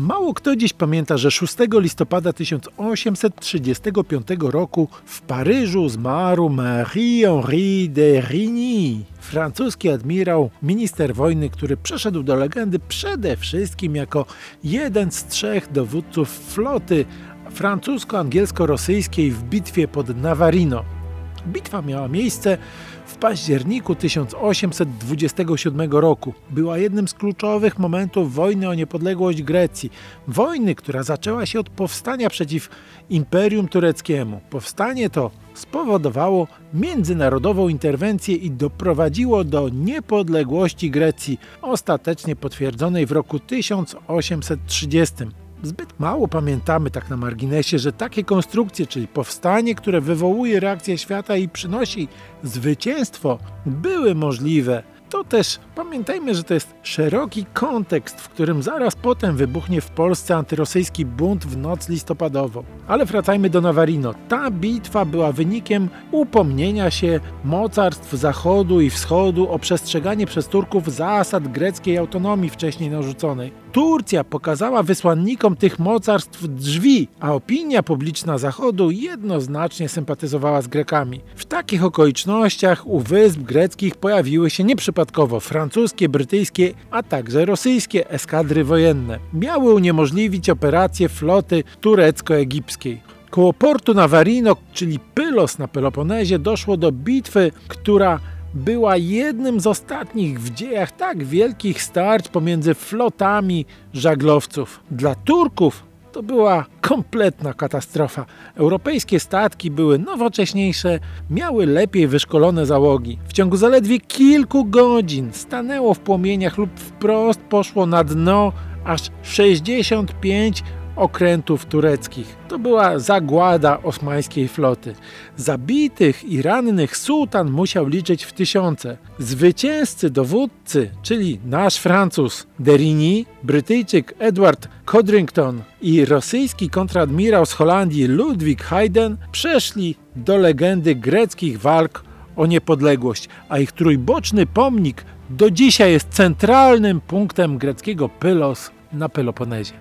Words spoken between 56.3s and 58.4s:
że to jest szeroki kontekst, w